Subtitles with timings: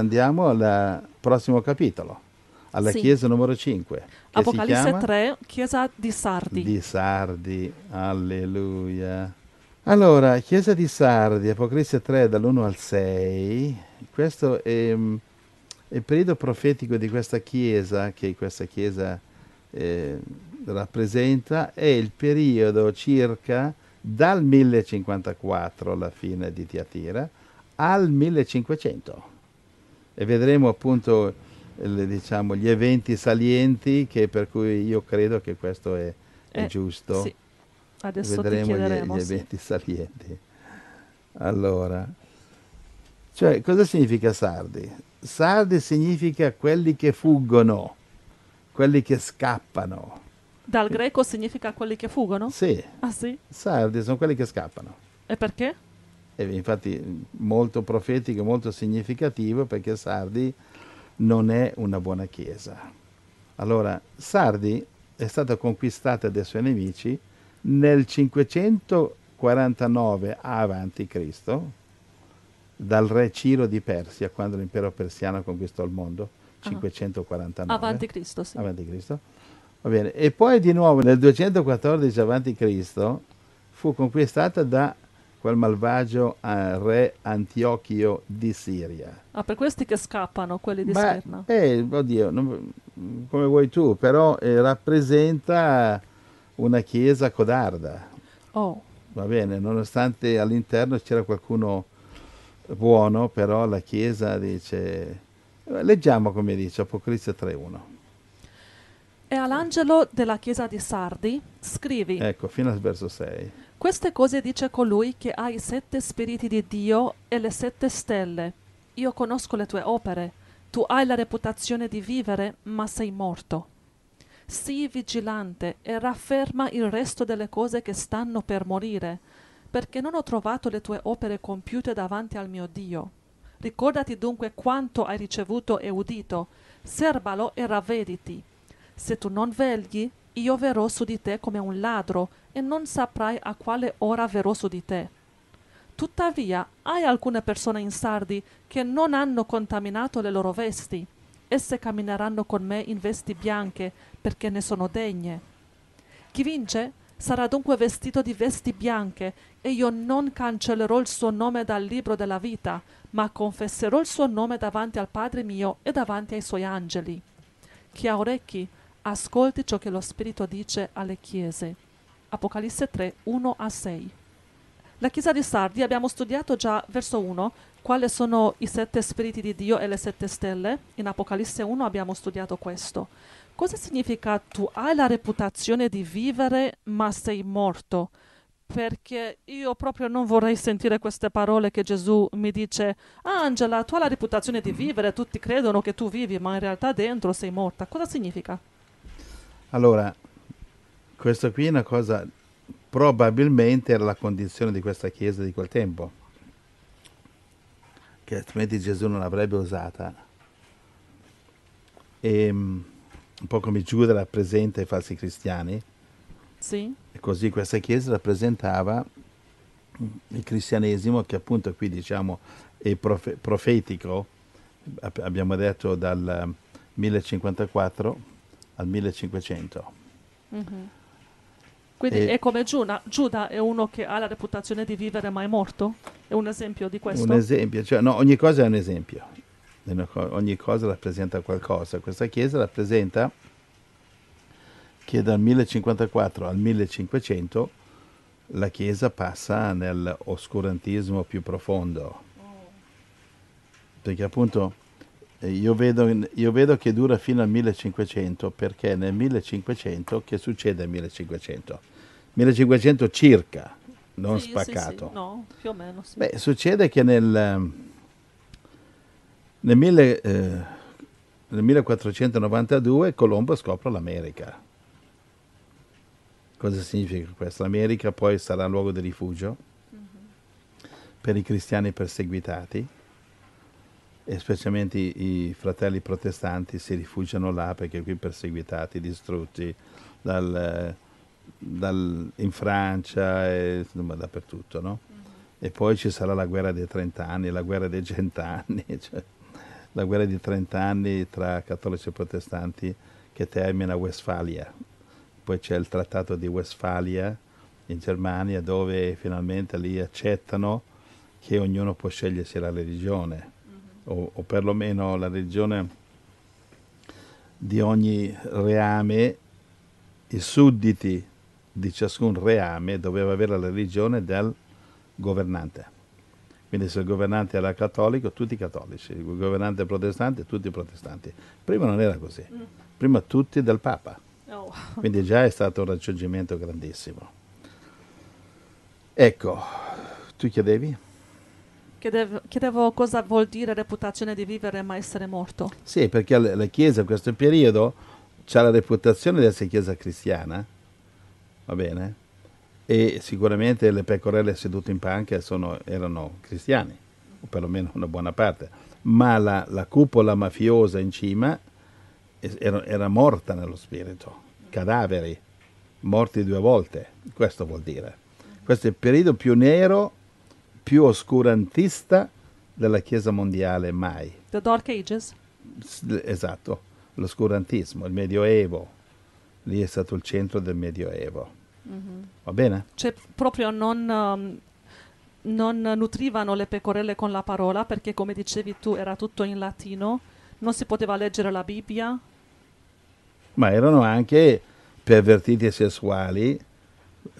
[0.00, 2.18] Andiamo al prossimo capitolo,
[2.70, 3.00] alla Sì.
[3.00, 3.98] chiesa numero 5.
[4.30, 4.98] Che Apocalisse si chiama?
[4.98, 6.62] 3, chiesa di Sardi.
[6.62, 9.30] Di Sardi, alleluia.
[9.84, 13.76] Allora, chiesa di Sardi, Apocalisse 3 dall'1 al 6,
[14.10, 15.16] questo è, mm,
[15.88, 19.20] è il periodo profetico di questa chiesa, che questa chiesa
[19.72, 20.18] eh,
[20.64, 27.28] rappresenta, è il periodo circa dal 1054, alla fine di Tiatira,
[27.76, 29.28] al 1500.
[30.20, 31.32] E vedremo appunto
[31.76, 36.12] le- diciamo, gli eventi salienti che per cui io credo che questo è,
[36.50, 37.22] è Eh, giusto.
[37.22, 37.34] Sì.
[38.02, 39.32] Adesso Vedremo gli, gli sì.
[39.32, 40.38] eventi salienti.
[41.38, 42.06] Allora,
[43.32, 44.90] cioè, cosa significa sardi?
[45.20, 47.96] Sardi significa quelli che fuggono,
[48.72, 50.20] quelli che scappano.
[50.62, 52.50] Dal greco significa quelli che fuggono?
[52.50, 53.38] Sì, Ah sì?
[53.48, 54.94] sardi sono quelli che scappano.
[55.24, 55.74] E perché?
[56.42, 60.54] Infatti molto profetico, molto significativo perché Sardi
[61.16, 62.78] non è una buona chiesa.
[63.56, 67.18] Allora, Sardi è stata conquistata dai suoi nemici
[67.62, 71.72] nel 549 avanti Cristo
[72.74, 78.56] dal re Ciro di Persia quando l'impero persiano conquistò il mondo, 549 Avanti Cristo, sì.
[80.12, 83.22] E poi di nuovo nel 214 avanti Cristo
[83.70, 84.94] fu conquistata da
[85.40, 89.18] quel malvagio eh, re Antiochio di Siria.
[89.32, 91.44] Ah, per questi che scappano, quelli di Smirna.
[91.46, 92.72] eh, oddio, non-
[93.28, 96.00] come vuoi tu, però eh, rappresenta
[96.56, 98.08] una chiesa codarda,
[98.52, 98.82] Oh,
[99.12, 101.84] va bene, nonostante all'interno c'era qualcuno
[102.66, 105.28] buono, però la chiesa dice...
[105.64, 107.78] Leggiamo come dice Apocalisse 3.1.
[109.28, 113.50] e all'angelo della chiesa di Sardi scrivi: Ecco, fino al verso 6.
[113.80, 118.52] Queste cose dice colui che ha i sette spiriti di Dio e le sette stelle.
[118.96, 120.32] Io conosco le tue opere.
[120.68, 123.68] Tu hai la reputazione di vivere, ma sei morto.
[124.44, 129.18] Sii vigilante e rafferma il resto delle cose che stanno per morire,
[129.70, 133.10] perché non ho trovato le tue opere compiute davanti al mio Dio.
[133.60, 136.48] Ricordati dunque quanto hai ricevuto e udito,
[136.82, 138.42] serbalo e ravvediti.
[138.94, 143.38] Se tu non vegli, io verrò su di te come un ladro, e non saprai
[143.40, 145.08] a quale ora verrò su di te.
[145.94, 151.06] Tuttavia, hai alcune persone in Sardi che non hanno contaminato le loro vesti.
[151.46, 155.40] Esse cammineranno con me in vesti bianche, perché ne sono degne.
[156.30, 161.64] Chi vince sarà dunque vestito di vesti bianche, e io non cancellerò il suo nome
[161.64, 162.80] dal libro della vita,
[163.10, 167.20] ma confesserò il suo nome davanti al Padre mio e davanti ai suoi angeli.
[167.92, 168.66] Chi ha orecchi,
[169.02, 171.74] ascolti ciò che lo Spirito dice alle chiese.
[172.28, 174.10] Apocalisse 3, 1 a 6.
[174.98, 179.54] La Chiesa di Sardi abbiamo studiato già verso 1 quali sono i sette spiriti di
[179.54, 180.78] Dio e le sette stelle.
[180.96, 183.08] In Apocalisse 1 abbiamo studiato questo.
[183.54, 188.10] Cosa significa tu hai la reputazione di vivere ma sei morto?
[188.66, 194.02] Perché io proprio non vorrei sentire queste parole che Gesù mi dice Angela, tu hai
[194.02, 197.86] la reputazione di vivere, tutti credono che tu vivi, ma in realtà dentro sei morta.
[197.86, 198.58] Cosa significa?
[199.70, 200.12] Allora,
[201.16, 202.26] questo qui è una cosa,
[202.88, 206.10] probabilmente era la condizione di questa chiesa di quel tempo,
[208.24, 210.12] che altrimenti Gesù non l'avrebbe usata.
[212.20, 212.80] E, mm,
[213.40, 215.80] un po' come Giuda rappresenta i falsi cristiani,
[216.58, 216.92] Sì?
[217.12, 219.04] e così questa chiesa rappresentava
[220.02, 222.40] mm, il cristianesimo che appunto qui diciamo
[222.76, 224.26] è profe- profetico,
[225.00, 228.38] ab- abbiamo detto dal eh, 1054
[228.80, 229.92] al 1500.
[230.48, 230.88] Mhm.
[231.96, 233.02] Quindi E- è come Giuda.
[233.04, 235.96] Giuda è uno che ha la reputazione di vivere ma è morto?
[236.26, 237.24] È un esempio di questo?
[237.24, 239.22] Un esempio, cioè, no, ogni cosa è un esempio,
[240.14, 241.98] ogni cosa rappresenta qualcosa.
[241.98, 243.30] Questa chiesa rappresenta
[245.04, 247.70] che dal 1054 al 1500
[248.54, 252.22] la chiesa passa nell'oscurantismo più profondo.
[254.00, 254.72] Perché appunto
[255.48, 260.90] io vedo, io vedo che dura fino al 1500 perché nel 1500 che succede nel
[260.90, 261.80] 1500?
[262.34, 263.74] 1500 circa,
[264.14, 265.08] non Sì, sì, spaccato.
[265.08, 265.14] sì.
[265.14, 266.18] No, più o meno sì.
[266.18, 267.70] Beh, succede che nel,
[269.60, 270.58] nel, mille- eh,
[271.48, 274.60] nel 1492 Colombo scopre l'America.
[276.58, 277.62] Cosa significa questo?
[277.62, 279.56] L'America poi sarà luogo di rifugio
[281.18, 282.86] per i cristiani perseguitati
[284.24, 289.74] e specialmente i, i fratelli protestanti si rifugiano là perché qui perseguitati, distrutti
[290.20, 290.94] dal,
[291.58, 294.98] dal- in Francia e insomma, dappertutto, no?
[295.58, 299.22] E poi ci sarà la guerra dei 30 anni, la guerra dei cent'anni, cioè,
[299.92, 302.94] la guerra di 30 anni tra cattolici e protestanti
[303.32, 304.72] che termina a Westfalia.
[305.42, 307.36] Poi c'è il trattato di Westfalia
[307.86, 310.82] in Germania dove finalmente lì accettano
[311.40, 313.59] che ognuno può scegliersi la religione mm-hmm.
[314.04, 315.88] O, o perlomeno la religione
[317.56, 319.36] di ogni reame,
[320.28, 321.22] i sudditi
[321.72, 324.52] di ciascun reame doveva avere la religione del
[325.14, 325.98] governante.
[326.68, 331.32] Quindi se il governante era cattolico, tutti cattolici, il governante protestante, tutti protestanti.
[331.64, 332.60] Prima non era così, mm.
[332.96, 334.18] prima tutti del Papa.
[334.48, 334.72] Oh.
[334.94, 337.38] Quindi già è stato un raggiungimento grandissimo.
[339.12, 339.58] Ecco,
[340.36, 340.96] tu chiedevi?
[342.00, 345.70] Chiedevo, chiedevo cosa vuol dire reputazione di vivere ma essere morto.
[345.82, 347.92] Sì, perché la Chiesa in questo periodo
[348.50, 350.64] ha la reputazione di essere Chiesa cristiana,
[351.66, 352.14] va bene?
[352.86, 356.96] E sicuramente le pecorelle sedute in panca sono, erano cristiani,
[357.38, 358.70] o perlomeno una buona parte,
[359.02, 361.58] ma la, la cupola mafiosa in cima
[362.40, 365.38] era, era morta nello spirito, cadaveri,
[366.00, 368.16] morti due volte, questo vuol dire.
[368.64, 370.12] Questo è il periodo più nero,
[370.82, 372.28] più oscurantista
[372.72, 374.32] della Chiesa mondiale mai.
[374.50, 375.34] The Dark Ages?
[376.24, 376.80] Esatto,
[377.14, 378.98] l'oscurantismo, il Medioevo.
[379.64, 381.58] Lì è stato il centro del Medioevo.
[381.88, 382.22] Mm-hmm.
[382.44, 382.84] Va bene?
[382.94, 384.58] Cioè, proprio non, um,
[385.42, 390.20] non nutrivano le pecorelle con la parola, perché come dicevi tu era tutto in latino,
[390.58, 392.18] non si poteva leggere la Bibbia.
[393.54, 394.60] Ma erano anche
[395.02, 396.58] pervertiti sessuali,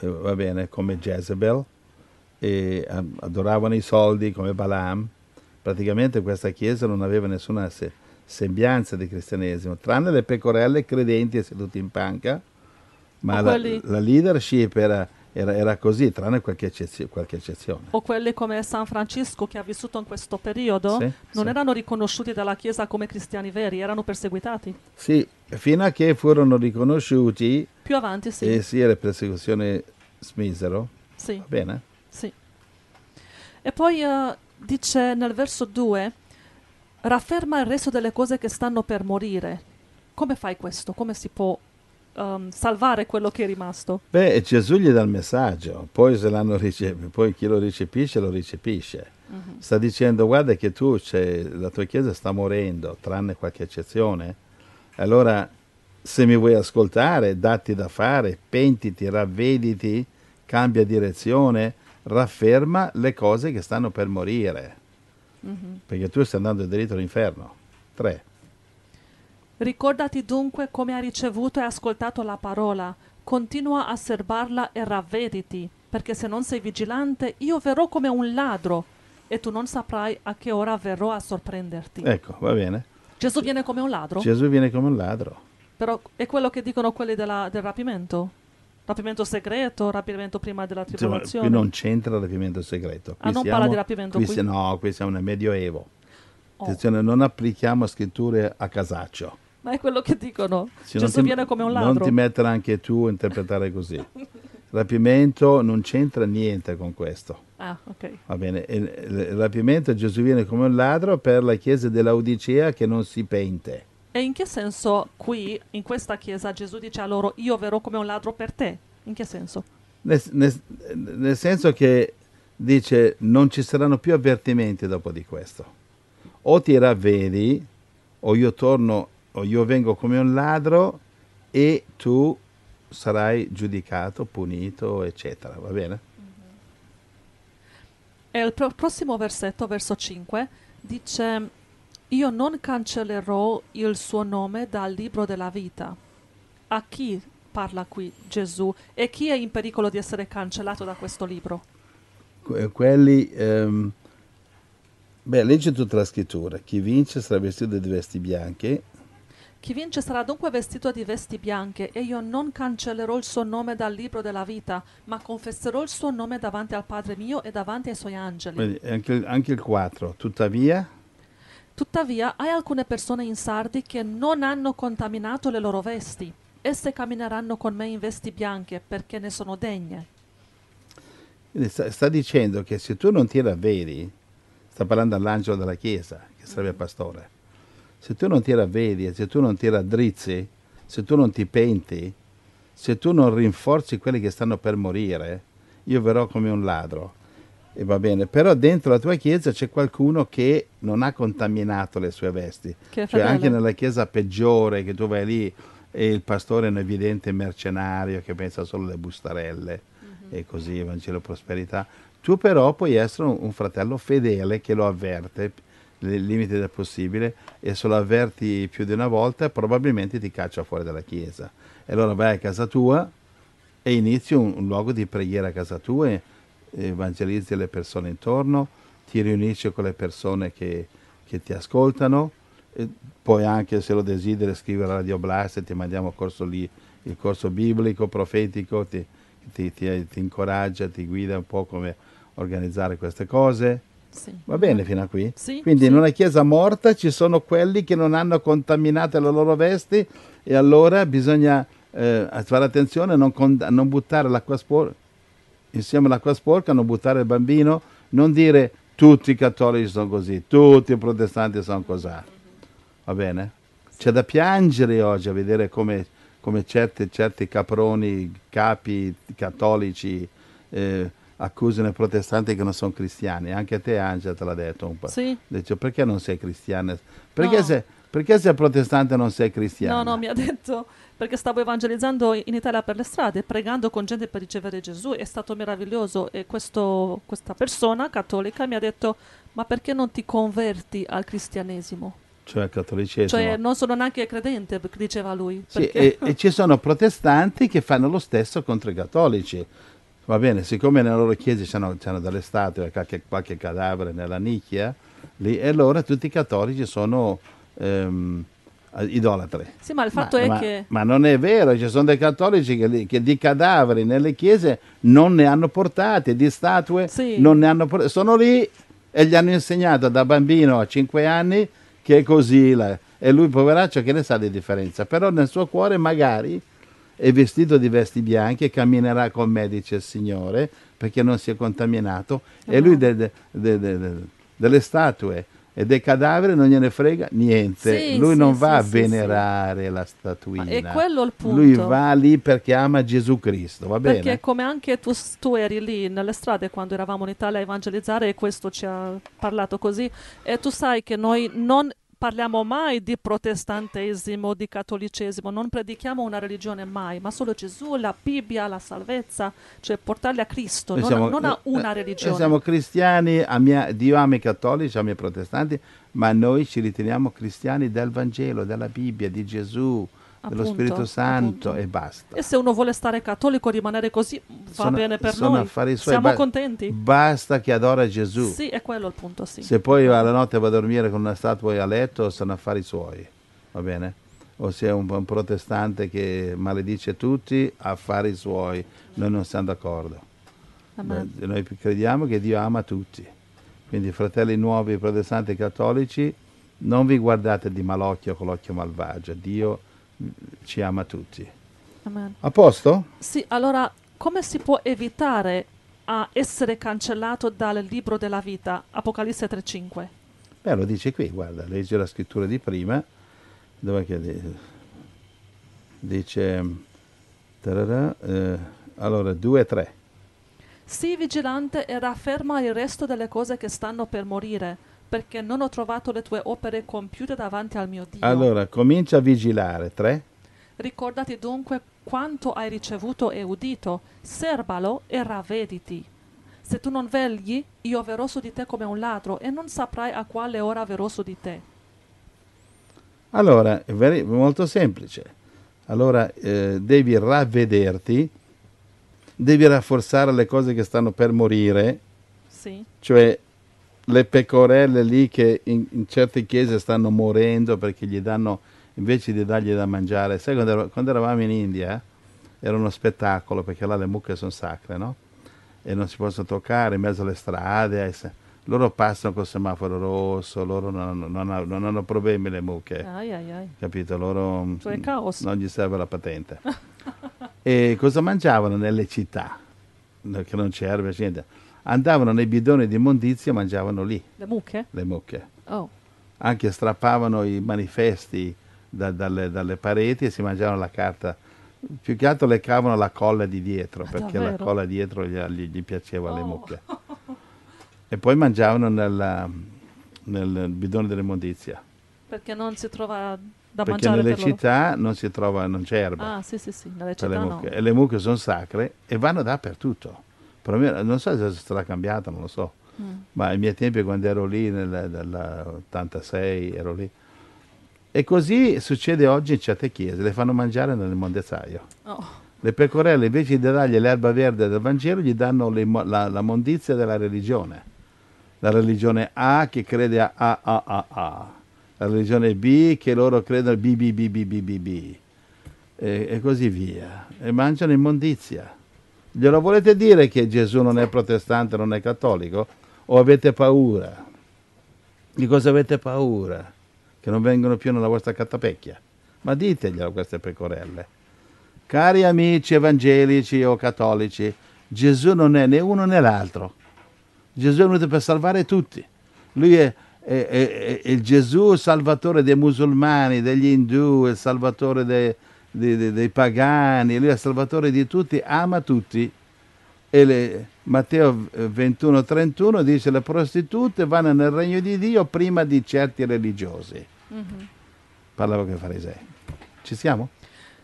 [0.01, 1.65] eh, va bene, come Jezebel,
[2.41, 2.89] e
[3.21, 5.07] adoravano i soldi come Balaam.
[5.63, 7.93] Praticamente questa chiesa non aveva nessuna se-
[8.25, 12.41] sembianza di cristianesimo, tranne le pecorelle credenti e seduti in panca,
[13.21, 13.81] ma la, quelli...
[13.85, 17.89] la, leadership era, era, era, così, tranne qualche, eccezio, qualche, eccezione.
[17.91, 21.49] O quelli come San Francisco che ha vissuto in questo periodo sì, non sì.
[21.49, 24.75] erano riconosciuti dalla Chiesa come cristiani veri, erano perseguitati.
[24.95, 27.67] Sì, fino a che furono riconosciuti.
[27.83, 28.47] Più avanti, sì.
[28.47, 29.83] E sì, le persecuzioni
[30.21, 30.89] smisero.
[31.17, 31.37] Sì.
[31.37, 31.89] Va bene?
[32.11, 32.31] Sì.
[33.63, 36.13] E poi uh, dice nel verso 2,
[37.03, 39.69] rafferma il resto delle cose che stanno per morire.
[40.15, 40.93] Come fai questo?
[40.93, 41.59] Come si può
[42.15, 44.01] um, salvare quello che è rimasto?
[44.11, 48.31] Beh, Gesù gli dà il messaggio, poi, se l'hanno riceve, poi chi lo recepisce lo
[48.31, 49.19] recepisce.
[49.31, 49.57] Uh-huh.
[49.61, 54.35] Sta dicendo guarda che tu, la tua chiesa sta morendo, tranne qualche eccezione.
[54.97, 55.49] Allora,
[56.03, 60.05] se mi vuoi ascoltare, datti da fare, pentiti, ravvediti,
[60.45, 61.75] cambia direzione,
[62.05, 64.77] rafferma le cose che stanno per morire.
[65.41, 65.81] Uh-huh.
[65.87, 67.55] Perché tu stai andando diritto all'inferno.
[67.95, 68.25] Tre.
[69.59, 76.15] Ricordati dunque come hai ricevuto e ascoltato la parola, continua a serbarla e ravvediti, perché
[76.15, 78.85] se non sei vigilante io verrò come un ladro
[79.29, 82.03] e tu non saprai a che ora verrò a sorprenderti.
[82.05, 82.85] Ecco, va bene.
[83.19, 84.21] Gesù viene come un ladro?
[84.21, 85.49] Gesù viene come un ladro.
[85.77, 88.31] Però è quello che dicono quelli della, del rapimento?
[88.91, 91.47] Rapimento segreto, rapimento prima della tribolazione?
[91.47, 93.15] Insomma, qui non c'entra il rapimento segreto.
[93.21, 94.27] Qui ah, non siamo, parla di rapimento qui?
[94.27, 94.35] qui?
[94.35, 95.87] Si, no, qui siamo nel Medioevo.
[96.57, 96.65] Oh.
[96.65, 99.39] Attenzione, non applichiamo scritture a casaccio.
[99.61, 100.71] Ma è quello che dicono.
[100.83, 101.93] Se Gesù ti, viene come un ladro.
[101.93, 104.05] Non ti mettere anche tu a interpretare così.
[104.71, 107.43] rapimento non c'entra niente con questo.
[107.59, 108.11] Ah, ok.
[108.27, 108.65] Va bene.
[108.69, 108.89] Il,
[109.37, 113.87] rapimento Gesù viene come un ladro per la chiesa dell'Odicea che non si pente.
[114.13, 117.99] E in che senso qui, in questa chiesa, Gesù dice a loro, io verrò come
[117.99, 118.79] un ladro per te?
[119.05, 119.63] In che senso?
[120.03, 120.61] Nel, nel,
[120.95, 122.15] nel senso che
[122.57, 125.79] dice non ci saranno più avvertimenti dopo di questo.
[126.43, 127.65] O ti ravvedi
[128.21, 130.99] o io torno o io vengo come un ladro
[131.51, 132.37] e tu
[132.89, 135.99] sarai giudicato, punito, eccetera, va bene?
[136.21, 136.49] Mm-hmm.
[138.33, 140.49] E il pro- prossimo versetto, verso 5,
[140.81, 141.51] dice,
[142.11, 145.95] io non cancellerò il suo nome dal libro della vita.
[146.69, 151.25] A chi parla qui Gesù e chi è in pericolo di essere cancellato da questo
[151.25, 151.63] libro?
[152.43, 153.31] Que- quelli...
[153.37, 153.91] Um,
[155.23, 156.59] beh, leggi tutta la scrittura.
[156.59, 158.83] Chi vince sarà vestito di vesti bianche
[159.61, 163.77] chi vince sarà dunque vestito di vesti bianche, e io non cancellerò il suo nome
[163.77, 167.91] dal libro della vita, ma confesserò il suo nome davanti al Padre mio e davanti
[167.91, 168.57] ai suoi angeli.
[168.57, 170.15] Vedi, anche, anche il 4.
[170.17, 170.89] Tuttavia.
[171.81, 176.31] Tuttavia, hai alcune persone in Sardi che non hanno contaminato le loro vesti.
[176.61, 180.07] Esse cammineranno con me in vesti bianche perché ne sono degne.
[181.69, 184.11] Sta, sta dicendo che se tu non ti ravvedi,
[184.71, 187.31] sta parlando all'angelo della chiesa, che sarebbe pastore
[187.97, 190.47] se tu non ti ravvedi, se tu non ti raddrizzi,
[190.85, 192.13] se tu non ti penti,
[192.75, 195.43] se tu non rinforzi quelli che stanno per morire,
[195.85, 197.15] io verrò come un ladro.
[197.81, 202.11] E va bene, però dentro la tua chiesa c'è qualcuno che non ha contaminato le
[202.11, 202.69] sue vesti.
[202.69, 203.29] Che Cioè fedele.
[203.31, 205.55] anche nella chiesa peggiore che tu vai lì
[205.91, 209.81] e il pastore è un evidente mercenario che pensa solo alle bustarelle
[210.29, 211.87] e così, Vangelo Prosperità.
[212.21, 215.51] Tu però puoi essere un, un fratello fedele che lo avverte
[216.01, 220.65] nei limiti del possibile e se lo avverti più di una volta probabilmente ti caccia
[220.65, 221.51] fuori dalla chiesa.
[221.87, 223.11] E allora vai a casa tua
[223.81, 226.21] e inizi un, un luogo di preghiera a casa tua e
[226.75, 228.69] evangelizzi le persone intorno,
[229.11, 230.87] ti riunisci con le persone che,
[231.27, 232.31] che ti ascoltano,
[233.23, 236.69] poi anche se lo desideri scrivere a Radio Blast e ti mandiamo il corso lì,
[237.05, 239.05] il corso biblico, profetico, ti,
[239.53, 241.97] ti- ti- ti incoraggia, ti guida un po' come
[242.35, 243.81] organizzare queste cose.
[244.11, 244.33] Sì.
[244.45, 245.33] Va bene fino a qui?
[245.37, 245.87] Sì, Quindi sì.
[245.89, 250.05] in una chiesa morta ci sono quelli che non hanno contaminato le loro vesti
[250.43, 254.95] e allora bisogna eh, fare attenzione a non, con- non buttare l'acqua sporca,
[255.73, 260.93] insieme all'acqua sporca, non buttare il bambino, non dire tutti i cattolici sono così, tutti
[260.93, 262.09] i protestanti sono così.
[263.05, 263.51] Va bene?
[263.97, 266.07] C'è da piangere oggi a vedere come,
[266.41, 270.27] come certi, certi caproni, capi cattolici
[270.71, 273.53] eh, accusano i protestanti che non sono cristiani.
[273.53, 275.09] Anche a te Angela te l'ha detto un po'.
[275.09, 275.37] Sì.
[275.47, 276.97] Dice, perché non sei cristiana?
[277.33, 277.63] Perché, No.
[277.63, 280.03] se, perché se protestante non sei cristiana?
[280.03, 280.87] No, no, mi ha detto
[281.17, 285.25] perché stavo evangelizzando in Italia per le strade, pregando con gente per ricevere Gesù, è
[285.25, 289.17] stato meraviglioso e questo- questa persona cattolica mi ha detto
[289.53, 292.15] ma perché non ti converti al cristianesimo?
[292.45, 293.29] Cioè il cattolicesimo.
[293.29, 295.63] Cioè non sono neanche credente, diceva lui.
[295.69, 299.65] Sì, e, e ci sono protestanti che fanno lo stesso contro i cattolici.
[300.25, 304.95] Va bene, siccome nelle loro chiese c'hanno, c'hanno delle statue, qualche, qualche cadavere nella nicchia,
[305.39, 307.39] lì, e allora tutti i cattolici sono
[307.79, 308.45] ehm,
[309.07, 309.65] idolatri.
[309.81, 310.85] Sì, ma il fatto ma, è ma- che...
[310.89, 315.35] ma non è vero, ci sono dei cattolici che, che di cadaveri nelle chiese non
[315.35, 317.39] ne hanno portati, di statue Sì.
[317.39, 318.11] non ne hanno portate.
[318.11, 318.69] Sono lì
[319.13, 321.69] e gli hanno insegnato da bambino a 5 anni
[322.03, 322.73] che è così.
[322.75, 325.05] la- e lui, poveraccio, che ne sa di differenza?
[325.05, 326.59] Però nel suo cuore magari
[327.17, 331.51] è vestito di vesti bianchi e camminerà con me, dice il Signore, perché non si
[331.51, 332.41] è contaminato.
[332.65, 334.15] E lui de- de- de- de- de-
[334.57, 337.99] delle statue e dei cadaveri non gliene frega niente.
[337.99, 340.65] Sì, lui sì, non sì, va a sì, venerare la statuina.
[340.65, 341.57] È quello il punto.
[341.57, 344.21] Lui va lì perché ama Gesù Cristo, va bene?
[344.21, 348.29] Perché come anche tu, tu eri lì nelle strade quando eravamo in Italia a evangelizzare
[348.29, 350.11] e questo ci ha parlato così
[350.43, 356.39] e tu sai che noi non parliamo mai di protestantesimo, di cattolicesimo, non predichiamo una
[356.39, 359.51] religione mai, ma solo Gesù, la Bibbia, la salvezza,
[359.81, 362.35] cioè portarli a Cristo, Noi non, siamo- non a eh, una eh, religione.
[362.37, 365.81] siamo cristiani, amia- Dio ama i cattolici, ama i protestanti,
[366.13, 370.07] ma noi ci riteniamo cristiani del Vangelo, della Bibbia, di Gesù,
[370.49, 371.75] dello Appunto, Spirito Santo appunto.
[371.75, 372.37] e basta.
[372.37, 375.61] E se uno vuole stare cattolico, rimanere così, va Sono- bene per sono noi.
[375.61, 376.91] affari suoi, Siamo ba- contenti.
[376.91, 378.51] Basta che adora Gesù.
[378.51, 379.63] Sì, è quello il punto, sì.
[379.63, 383.27] Se poi alla notte va a dormire con una statua a letto, sono affari suoi,
[383.73, 384.15] va bene?
[384.57, 388.83] O se è un, un protestante che maledice tutti, affari suoi,
[389.15, 390.21] noi non siamo d'accordo.
[390.97, 391.33] Amen.
[391.41, 393.27] Noi crediamo che Dio ama tutti.
[393.89, 396.33] Quindi fratelli nuovi, protestanti e cattolici,
[396.79, 399.33] non vi guardate di malocchio con l'occhio malvagio.
[399.35, 399.81] Dio
[400.65, 401.49] ci ama tutti.
[402.05, 402.35] Amen.
[402.41, 403.05] A posto?
[403.19, 405.67] Sì, allora come si può evitare
[406.05, 408.85] a essere cancellato dal libro della vita?
[408.91, 410.09] Apocalisse 3:5.
[410.63, 413.03] Beh, lo dice qui, guarda, leggi la scrittura di prima,
[413.79, 414.55] dove che di-
[415.99, 416.65] dice,
[417.61, 418.59] tararà, eh,
[418.97, 419.95] allora 2 e 3.
[420.85, 424.77] Sii vigilante e rafferma il resto delle cose che stanno per morire,
[425.11, 428.25] perché non ho trovato le tue opere compiute davanti al mio Dio.
[428.25, 430.23] Allora, comincia a vigilare, 3.
[430.77, 436.05] Ricordati dunque quanto hai ricevuto e udito, serbalo e ravvediti.
[436.63, 440.13] Se tu non vegli, io verrò su di te come un ladro e non saprai
[440.13, 441.61] a quale ora verrò su di te.
[443.31, 445.25] Allora, è veri- molto semplice.
[445.87, 448.31] Allora, eh, devi ravvederti,
[449.35, 451.99] devi rafforzare le cose che stanno per morire,
[452.47, 453.37] Sì, cioè
[454.05, 458.61] le pecorelle lì che in, in certe chiese stanno morendo perché gli danno,
[458.95, 462.01] invece di dargli da mangiare, sai quando, ero- quando eravamo in India
[462.59, 465.15] era uno spettacolo perché là le mucche sono sacre, no?
[465.83, 468.13] E non si possono toccare in mezzo alle strade,
[468.65, 473.05] loro passano col semaforo rosso, loro non, hanno- non hanno- non hanno problemi le mucche
[473.05, 473.69] ai ai ai.
[473.79, 474.19] capito?
[474.19, 475.41] Loro Cioè, caos.
[475.41, 476.61] non gli serve la patente.
[477.63, 479.59] e cosa mangiavano nelle città?
[480.21, 481.45] Che non c'era niente.
[481.91, 484.87] Andavano nei bidoni di immondizia e mangiavano lì Le mucche?
[484.91, 485.47] le mucche.
[485.65, 485.89] Oh,
[486.39, 488.55] Anche strappavano i manifesti
[488.89, 491.37] da- dalle, dalle pareti e si mangiavano la carta.
[492.01, 494.65] Più che altro le cavano la colla di dietro, perché la davvero?
[494.65, 496.47] colla dietro gli, gli- gli piaceva alle Oh.
[496.47, 496.81] mucche.
[498.09, 499.49] e poi mangiavano nella-
[500.25, 501.83] nel bidone dell'immondizia.
[502.29, 505.97] Perché non si trova da Perché mangiare nelle per città non si trova, non c'è
[506.03, 507.63] erba Ah, sì, sì, sì, nelle per le città no.
[507.63, 510.29] E le mucche sono sacre e vanno dappertutto.
[510.71, 512.73] Per me- non so se sarà cambiata, non lo so.
[513.01, 513.13] Mm.
[513.33, 517.11] Ma ai miei tempi quando ero lì, nel, nell'86, ero lì.
[518.13, 521.81] E così succede oggi in certe chiese, le fanno mangiare nel mondezzaio.
[522.05, 522.25] Oh,
[522.61, 526.95] Le pecorelle invece di dargli l'erba verde del Vangelo gli danno le la, la mondizia
[526.95, 527.83] della religione.
[528.59, 531.53] La religione A che crede a A, A, A, A.
[531.97, 535.15] La religione B che loro credono B, B, B, B, B, B, B.
[535.97, 537.27] E, e così via.
[537.41, 538.79] E mangiano immondizia.
[539.33, 542.67] Glielo volete dire che Gesù non è protestante, non è cattolico?
[543.07, 544.25] O avete paura?
[545.33, 546.73] Di cosa avete paura?
[547.21, 548.99] Che non vengono più nella vostra catapecchia?
[549.43, 551.07] Ma diteglielo queste pecorelle.
[551.87, 554.53] Cari amici evangelici o cattolici,
[554.87, 556.75] Gesù non è né uno né l'altro.
[557.53, 559.05] Gesù è venuto per salvare tutti.
[559.55, 565.35] Lui è, è- è- è il Gesù salvatore dei musulmani, degli indù, il salvatore dei,
[565.71, 569.31] dei- dei- dei pagani, lui è il salvatore di tutti, ama tutti.
[570.13, 575.85] E le- Matteo 21, 31 dice le prostitute vanno nel regno di Dio prima di
[575.85, 577.05] certi religiosi.
[577.29, 577.69] mhm.
[578.35, 579.15] Parlava con i farisei.
[579.83, 580.29] Ci siamo?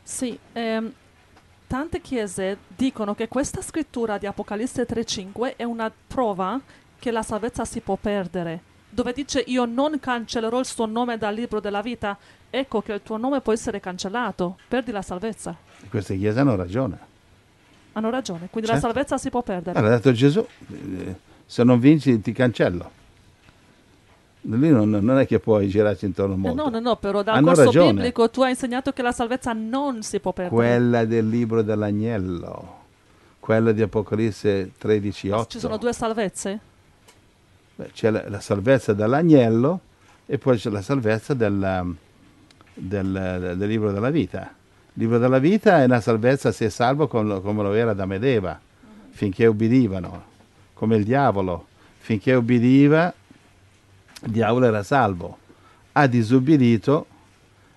[0.02, 0.92] Sì, ehm,
[1.66, 6.60] tante chiese dicono che questa scrittura di Apocalisse 3.5 è una prova
[6.98, 8.60] che la salvezza si può perdere.
[8.88, 12.16] Dove dice io non cancellerò il suo nome dal libro della vita,
[12.50, 15.54] ecco che il tuo nome può essere cancellato, perdi la salvezza.
[15.90, 16.98] Queste chiese hanno ragione.
[17.92, 18.86] Hanno ragione, quindi Certo.
[18.86, 19.78] la salvezza si può perdere.
[19.78, 21.14] Allora, ha detto Gesù, eh,
[21.46, 22.90] se non vinci ti cancello.
[24.48, 26.62] Lì non, non è che puoi girarci intorno molto.
[26.62, 27.92] no, no, no, però dal Hanno corso ragione.
[27.94, 30.54] biblico tu hai insegnato che la salvezza non si può perdere.
[30.54, 32.74] Quella del libro dell'agnello,
[33.40, 35.46] quella di Apocalisse 13, 8.
[35.48, 36.60] Ci sono due salvezze?
[37.74, 39.80] Beh, C'è la, la salvezza dell'agnello
[40.26, 41.94] e poi c'è la salvezza del,
[42.76, 44.52] del- del libro della vita.
[44.92, 48.14] Il libro della vita è una salvezza se è salvo com- come lo era Adamo
[48.14, 48.58] ed Eva,
[49.10, 50.24] finché ubbidivano,
[50.74, 51.66] come il diavolo.
[51.98, 53.12] Finché ubbidiva,
[54.22, 55.38] il diavolo era salvo.
[55.92, 57.06] Ha disubbidito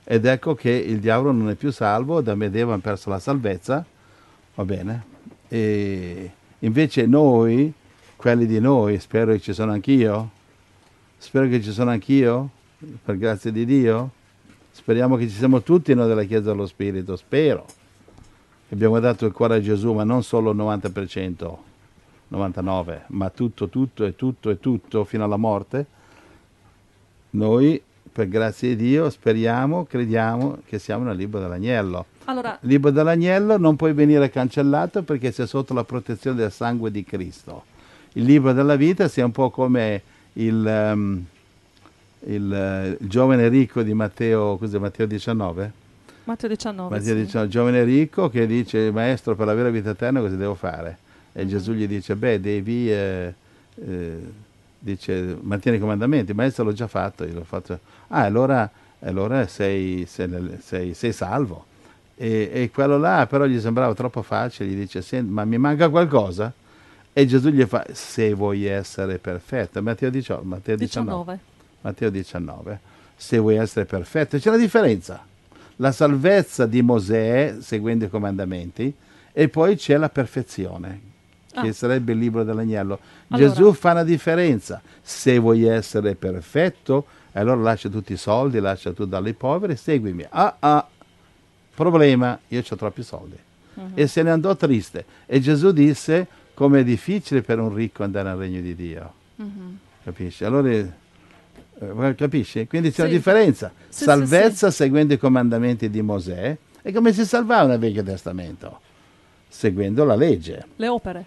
[0.03, 3.19] ed ecco che il diavolo non è più salvo, Adamo ed Eva hanno perso la
[3.19, 3.83] salvezza,
[4.55, 5.03] va bene?
[5.47, 7.73] E invece noi,
[8.15, 10.29] quelli di noi, spero che ci sono anch'io,
[11.17, 12.49] spero che ci sono anch'io,
[13.03, 14.11] per grazia di Dio,
[14.79, 17.65] speriamo che ci siamo tutti noi della Chiesa dello Spirito, spero.
[18.71, 21.57] Abbiamo dato il cuore a Gesù, ma non solo il 90%,
[22.31, 25.85] 99%, ma tutto, tutto e tutto e tutto fino alla morte.
[27.31, 32.05] Noi, per grazia di Dio, speriamo, crediamo che siamo nel libro dell'agnello.
[32.25, 36.89] Allora, Il libro dell'agnello non puoi venire cancellato perché sei sotto la protezione del sangue
[36.89, 37.65] di Cristo.
[38.13, 40.01] Il libro della vita sia un po' come
[40.33, 41.25] il, ehm,
[42.25, 45.71] il, il giovane ricco di Matteo, cos'è, Matteo 19?
[46.25, 46.95] Matteo 19.
[46.95, 47.21] Matteo sì.
[47.21, 50.97] 19, il giovane ricco che dice, maestro, per avere vita eterna cosa devo fare?
[51.33, 51.49] E Mhm.
[51.49, 53.33] Gesù gli dice, beh, devi, eh,
[53.75, 54.17] eh,
[54.77, 56.33] dice, mantieni i comandamenti.
[56.33, 57.79] Maestro, l'ho già fatto, io l'ho fatto.
[58.09, 58.69] Ah, allora,
[59.01, 60.29] allora sei, sei
[60.61, 61.65] sei- sei salvo.
[62.15, 65.87] E, e quello là però gli sembrava troppo facile, gli dice, "Senti, ma mi manca
[65.87, 66.51] qualcosa?
[67.13, 69.81] E Gesù gli fa, se vuoi essere perfetto.
[69.81, 71.17] Matteo 18, Matteo 19.
[71.33, 71.39] 19.
[71.81, 72.79] Matteo 19,
[73.15, 74.37] se vuoi essere perfetto.
[74.37, 75.25] C'è una differenza.
[75.77, 78.93] La salvezza di Mosè, seguendo i comandamenti,
[79.31, 81.01] e poi c'è la perfezione,
[81.51, 81.73] che Ah.
[81.73, 82.99] sarebbe il libro dell'agnello.
[83.29, 84.81] Allora- Gesù fa una differenza.
[85.01, 90.25] Se vuoi essere perfetto, allora lascia tutti i soldi, lascia tu ai poveri, seguimi.
[90.29, 90.87] Ah, ah,
[91.73, 93.37] problema, io ho troppi soldi.
[93.75, 93.91] Mhm.
[93.93, 95.05] E se ne andò triste.
[95.25, 99.13] E Gesù disse, come è difficile per un ricco andare al regno di Dio.
[99.35, 99.77] Mhm.
[100.03, 100.43] Capisci?
[100.43, 100.69] Allora,
[102.15, 102.67] capisci?
[102.67, 103.01] Quindi c'è Sì.
[103.01, 103.71] una differenza.
[103.87, 106.57] Sì, Salvezza seguendo i comandamenti di Mosè.
[106.81, 108.79] E come si salvava nel Vecchio Testamento?
[109.47, 111.25] Seguendo la legge, Le opere.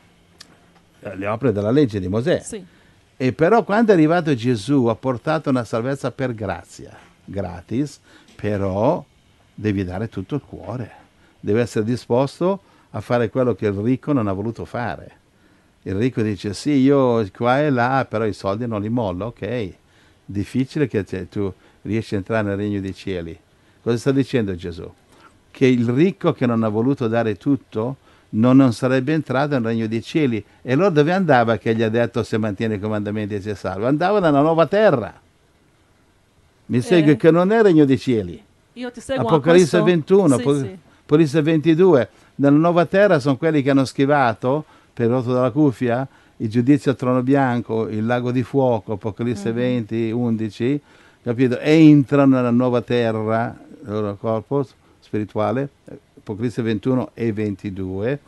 [1.01, 2.41] eh, le opere della legge di Mosè.
[2.41, 2.65] Sì.
[3.17, 8.01] E però quando è arrivato Gesù ha portato una salvezza per grazia, gratis,
[8.35, 9.05] però
[9.55, 10.91] devi dare tutto il cuore.
[11.41, 12.61] Devi essere disposto
[12.91, 15.11] a fare quello che il ricco non ha voluto fare.
[15.83, 19.73] Il ricco dice sì, io qua e là, però i soldi non li mollo, ok.
[20.25, 23.39] Difficile che te- tu riesci a entrare nel regno dei cieli.
[23.83, 24.91] Cosa sta dicendo Gesù?
[25.51, 27.97] Che il ricco che non ha voluto dare tutto
[28.31, 30.43] non, non sarebbe entrato nel regno dei cieli.
[30.63, 33.87] E allora dove andava che gli ha detto se mantiene i comandamenti si è salvo?
[33.87, 35.21] Andava nella nuova terra.
[36.67, 37.17] Mi segue Eh.
[37.17, 38.43] che non è il regno dei cieli.
[38.75, 39.85] Io ti seguo Apocalisse questo?
[39.85, 40.79] 21, Sì, Apo- sì.
[41.03, 42.09] Apocalisse 22.
[42.37, 46.07] Nella nuova terra sono quelli che hanno schivato per rotto dalla cuffia
[46.43, 49.55] il giudizio al trono bianco, il lago di fuoco, Apocalisse Mhm.
[49.55, 50.81] 20, 11,
[51.23, 51.59] capito?
[51.59, 54.67] Entrano nella nuova terra, il loro corpo
[55.01, 55.69] spirituale,
[56.19, 58.19] Apocalisse 21 e 22,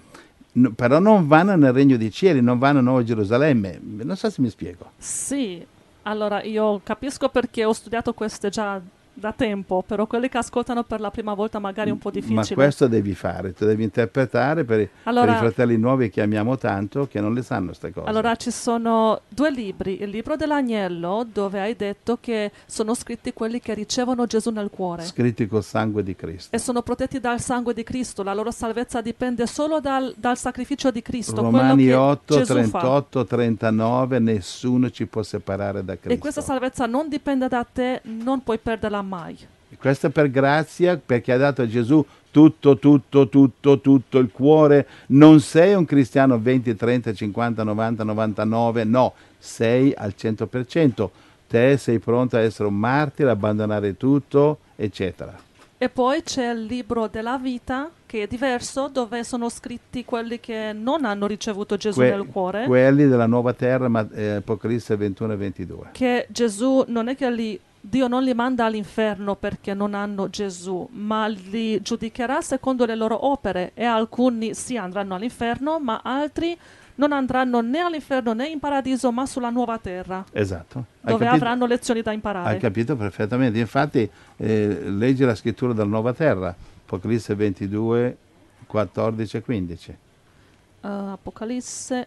[0.53, 3.81] n- però non vanno nel regno dei cieli, non vanno a Nuova Gerusalemme.
[3.83, 4.90] Non so se mi spiego.
[4.96, 5.64] Sì,
[6.03, 8.81] allora io capisco perché ho studiato queste già
[9.14, 12.20] da tempo, però quelli che ascoltano per la prima volta magari è un po' Ma
[12.20, 12.55] difficile.
[12.55, 16.57] questo devi fare, tu devi interpretare per, i- per Allora- i fratelli nuovi che amiamo
[16.59, 18.09] tanto, che non le sanno queste cose.
[18.09, 23.61] Allora ci sono due libri, il libro dell'agnello dove hai detto che sono scritti quelli
[23.61, 26.55] che ricevono Gesù nel cuore Scritti col sangue di Cristo.
[26.55, 30.90] e sono protetti dal sangue di Cristo, la loro salvezza dipende solo dal, dal sacrificio
[30.90, 32.79] di Cristo, Romani quello 8, che Gesù fa.
[32.81, 36.09] 38, 39, nessuno ci può separare da Cristo.
[36.12, 39.37] E questa salvezza non dipende da te, non puoi perderla mai.
[39.79, 44.87] Questo è per grazia, perché ha dato a Gesù tutto, tutto, tutto, tutto il cuore.
[45.09, 51.09] Non sei un cristiano 20, 30, 50, 90, 99, no, sei al 100%.
[51.47, 55.37] Te sei pronto a essere un martire, abbandonare tutto, eccetera.
[55.77, 60.73] E poi c'è il libro della vita, che è diverso, dove sono scritti quelli che
[60.73, 62.64] non hanno ricevuto Gesù Que- nel cuore.
[62.64, 65.88] Quelli della nuova terra, ma, eh, Apocalisse 21 e 22.
[65.93, 70.88] che Gesù non è che li, Dio non li manda all'inferno perché non hanno Gesù,
[70.92, 76.57] ma li giudicherà secondo le loro opere e alcuni sì andranno all'inferno, ma altri
[76.94, 80.79] non andranno né all'inferno né in paradiso, ma sulla nuova terra, Esatto.
[81.03, 81.44] Hai dove capito?
[81.44, 82.49] avranno lezioni da imparare.
[82.55, 83.59] Hai capito perfettamente.
[83.59, 86.55] Infatti, eh, leggi la scrittura della nuova terra,
[86.87, 88.16] Apocalisse 22,
[88.66, 89.90] 14 e 15.
[89.90, 89.97] Eh,
[90.88, 92.07] Apocalisse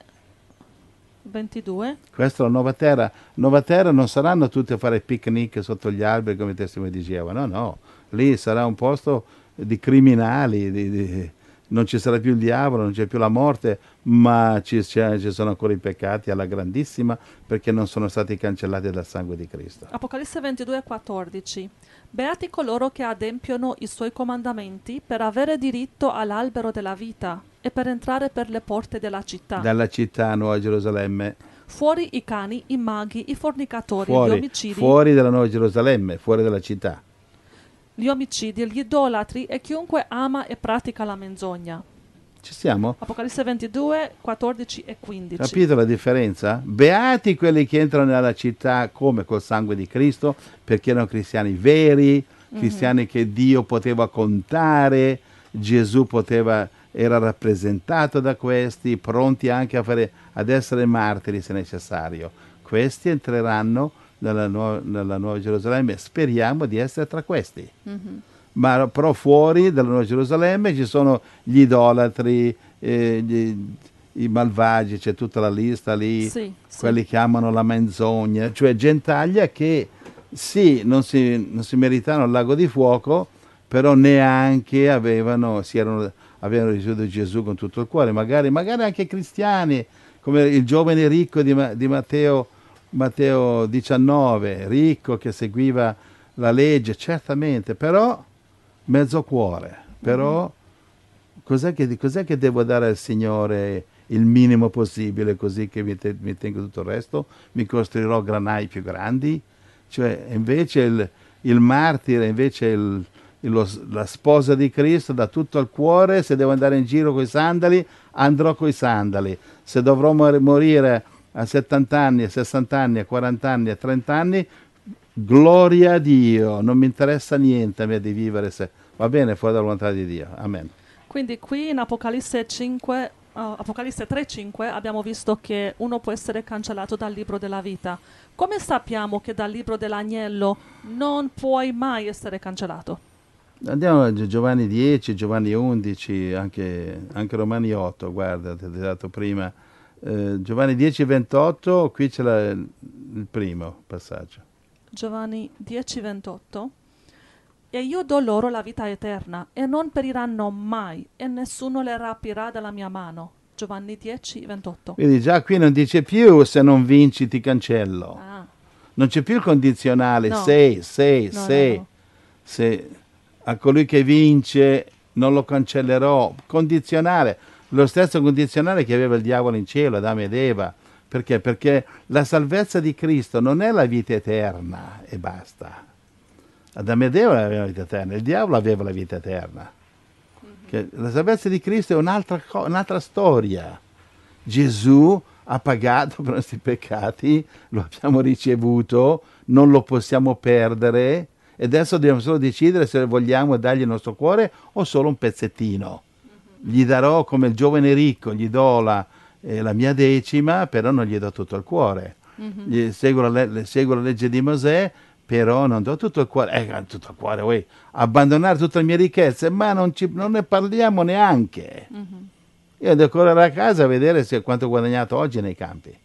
[1.28, 1.98] 22.
[2.14, 3.12] Questa è la nuova terra.
[3.36, 7.02] Nuova terra non saranno tutti a fare picnic sotto gli alberi come i testimoni di
[7.02, 7.78] Geova, no, no.
[8.10, 11.32] Lì sarà un posto di criminali, di- di-
[11.70, 15.50] non ci sarà più il diavolo, non c'è più la morte, ma ci, ci sono
[15.50, 19.88] ancora i peccati alla grandissima perché non sono stati cancellati dal sangue di Cristo.
[19.90, 21.70] Apocalisse 22, 14.
[22.10, 27.88] Beati coloro che adempiono i suoi comandamenti per avere diritto all'albero della vita e per
[27.88, 29.58] entrare per le porte della città.
[29.58, 35.14] Dalla città Nuova Gerusalemme, Fuori i cani, i maghi, i fornicatori, gli fuori, omicidi, fuori
[35.14, 37.02] dalla Nuova Gerusalemme, fuori dalla città.
[37.94, 41.84] gli omicidi, gli idolatri e chiunque ama e pratica la menzogna.
[42.48, 42.96] Ci siamo?
[43.00, 45.36] Apocalisse 22, 14 e 15.
[45.36, 46.62] Capito la differenza?
[46.64, 50.34] Beati quelli che entrano nella città come col sangue di Cristo,
[50.64, 52.24] perché erano cristiani veri,
[52.56, 55.20] cristiani che Dio poteva contare,
[55.52, 62.32] Gesù poteva, era rappresentato da questi, pronti anche a fare, ad essere martiri se necessario.
[62.62, 68.22] Questi entreranno nella, nuova- nella Nuova Gerusalemme, speriamo di essere tra questi Mhm.
[68.58, 73.56] Ma però fuori dalla Nuova Gerusalemme ci sono gli idolatri, eh, gli-
[74.20, 76.80] i malvagi, c'è tutta la lista lì, Sì, sì.
[76.80, 79.90] quelli che amano la menzogna, cioè gentaglia che
[80.32, 83.28] sì, non si, non si meritavano il lago di fuoco,
[83.68, 89.06] però neanche avevano, si erano, avevano ricevuto Gesù con tutto il cuore, magari, magari anche
[89.06, 89.86] cristiani,
[90.20, 92.48] come il giovane ricco di, di Matteo,
[92.92, 95.96] Matteo 19, ricco che seguiva
[96.36, 98.24] la legge, certamente, però
[98.88, 100.52] mezzo cuore, però
[101.44, 106.16] cos'è, che, cos'è che devo dare al Signore il minimo possibile così che mi, te-
[106.20, 107.26] mi tengo tutto il resto?
[107.54, 109.40] Mi costruirò granai più grandi?
[109.90, 111.10] Cioè, invece il,
[111.42, 113.04] il martire, invece il-
[113.42, 117.14] il- lo- la sposa di Cristo dà tutto al cuore, se devo andare in giro
[117.14, 119.38] con i sandali, andrò con i sandali.
[119.64, 124.14] Se dovrò mor- morire a 70 anni, a 60 anni, a 40 anni, a 30
[124.14, 124.48] anni,
[125.24, 129.54] gloria a Dio, non mi interessa niente a me di vivere se va bene fuori
[129.54, 130.28] dalla volontà di Dio.
[130.36, 130.70] Amen.
[131.08, 136.96] Quindi qui in Apocalisse 5, eh, Apocalisse 3:5 abbiamo visto che uno può essere cancellato
[136.96, 137.98] dal libro della vita.
[138.36, 140.58] Come sappiamo che dal libro dell'agnello
[140.96, 143.00] non puoi mai essere cancellato?
[143.66, 149.10] Andiamo a Gio- Giovanni 10, Giovanni 11, anche, anche Romani 8, guarda, ti ho dato
[149.10, 149.52] prima.
[150.00, 154.42] Eh, Giovanni 10, 28, qui c'è la- il primo passaggio.
[154.98, 156.70] Giovanni 10:28
[157.70, 162.50] E io do loro la vita eterna e non periranno mai e nessuno le rapirà
[162.50, 163.32] dalla mia mano.
[163.56, 164.94] Giovanni 10:28.
[164.96, 168.18] Quindi già qui non dice più se non vinci ti cancello.
[168.20, 168.46] Ah,
[168.96, 170.42] Non c'è più il condizionale, No.
[170.42, 171.86] se, se, no, se, no.
[172.42, 172.90] se
[173.44, 176.34] a colui che vince non lo cancellerò.
[176.48, 177.38] Condizionale,
[177.70, 180.74] lo stesso condizionale che aveva il diavolo in cielo, Adamo ed Eva.
[181.08, 181.40] Perché?
[181.40, 185.86] Perché la salvezza di Cristo non è la vita eterna e basta.
[186.74, 189.72] Adamo ed Eva avevano la vita eterna, il diavolo aveva la vita eterna.
[190.68, 193.80] Che la salvezza di Cristo è un'altra, un'altra storia.
[194.44, 201.66] Gesù ha pagato per i nostri peccati, lo abbiamo ricevuto, non lo possiamo perdere e
[201.66, 206.04] adesso dobbiamo solo decidere se vogliamo dargli il nostro cuore o solo un pezzettino.
[206.60, 209.06] Gli darò come il giovane ricco, gli do la,
[209.48, 212.16] eh, la mia decima, però non gli do tutto il cuore.
[212.66, 214.92] Gli seguo, la, le- seguo la legge di Mosè,
[215.26, 216.52] però non do tutto il cuore.
[216.52, 220.44] Eh, tutto il cuore, uè, abbandonare tutte le mie ricchezze, ma non, ci- non ne
[220.44, 221.88] parliamo neanche.
[222.80, 225.98] Io devo correre a casa a vedere se quanto ho guadagnato oggi nei campi.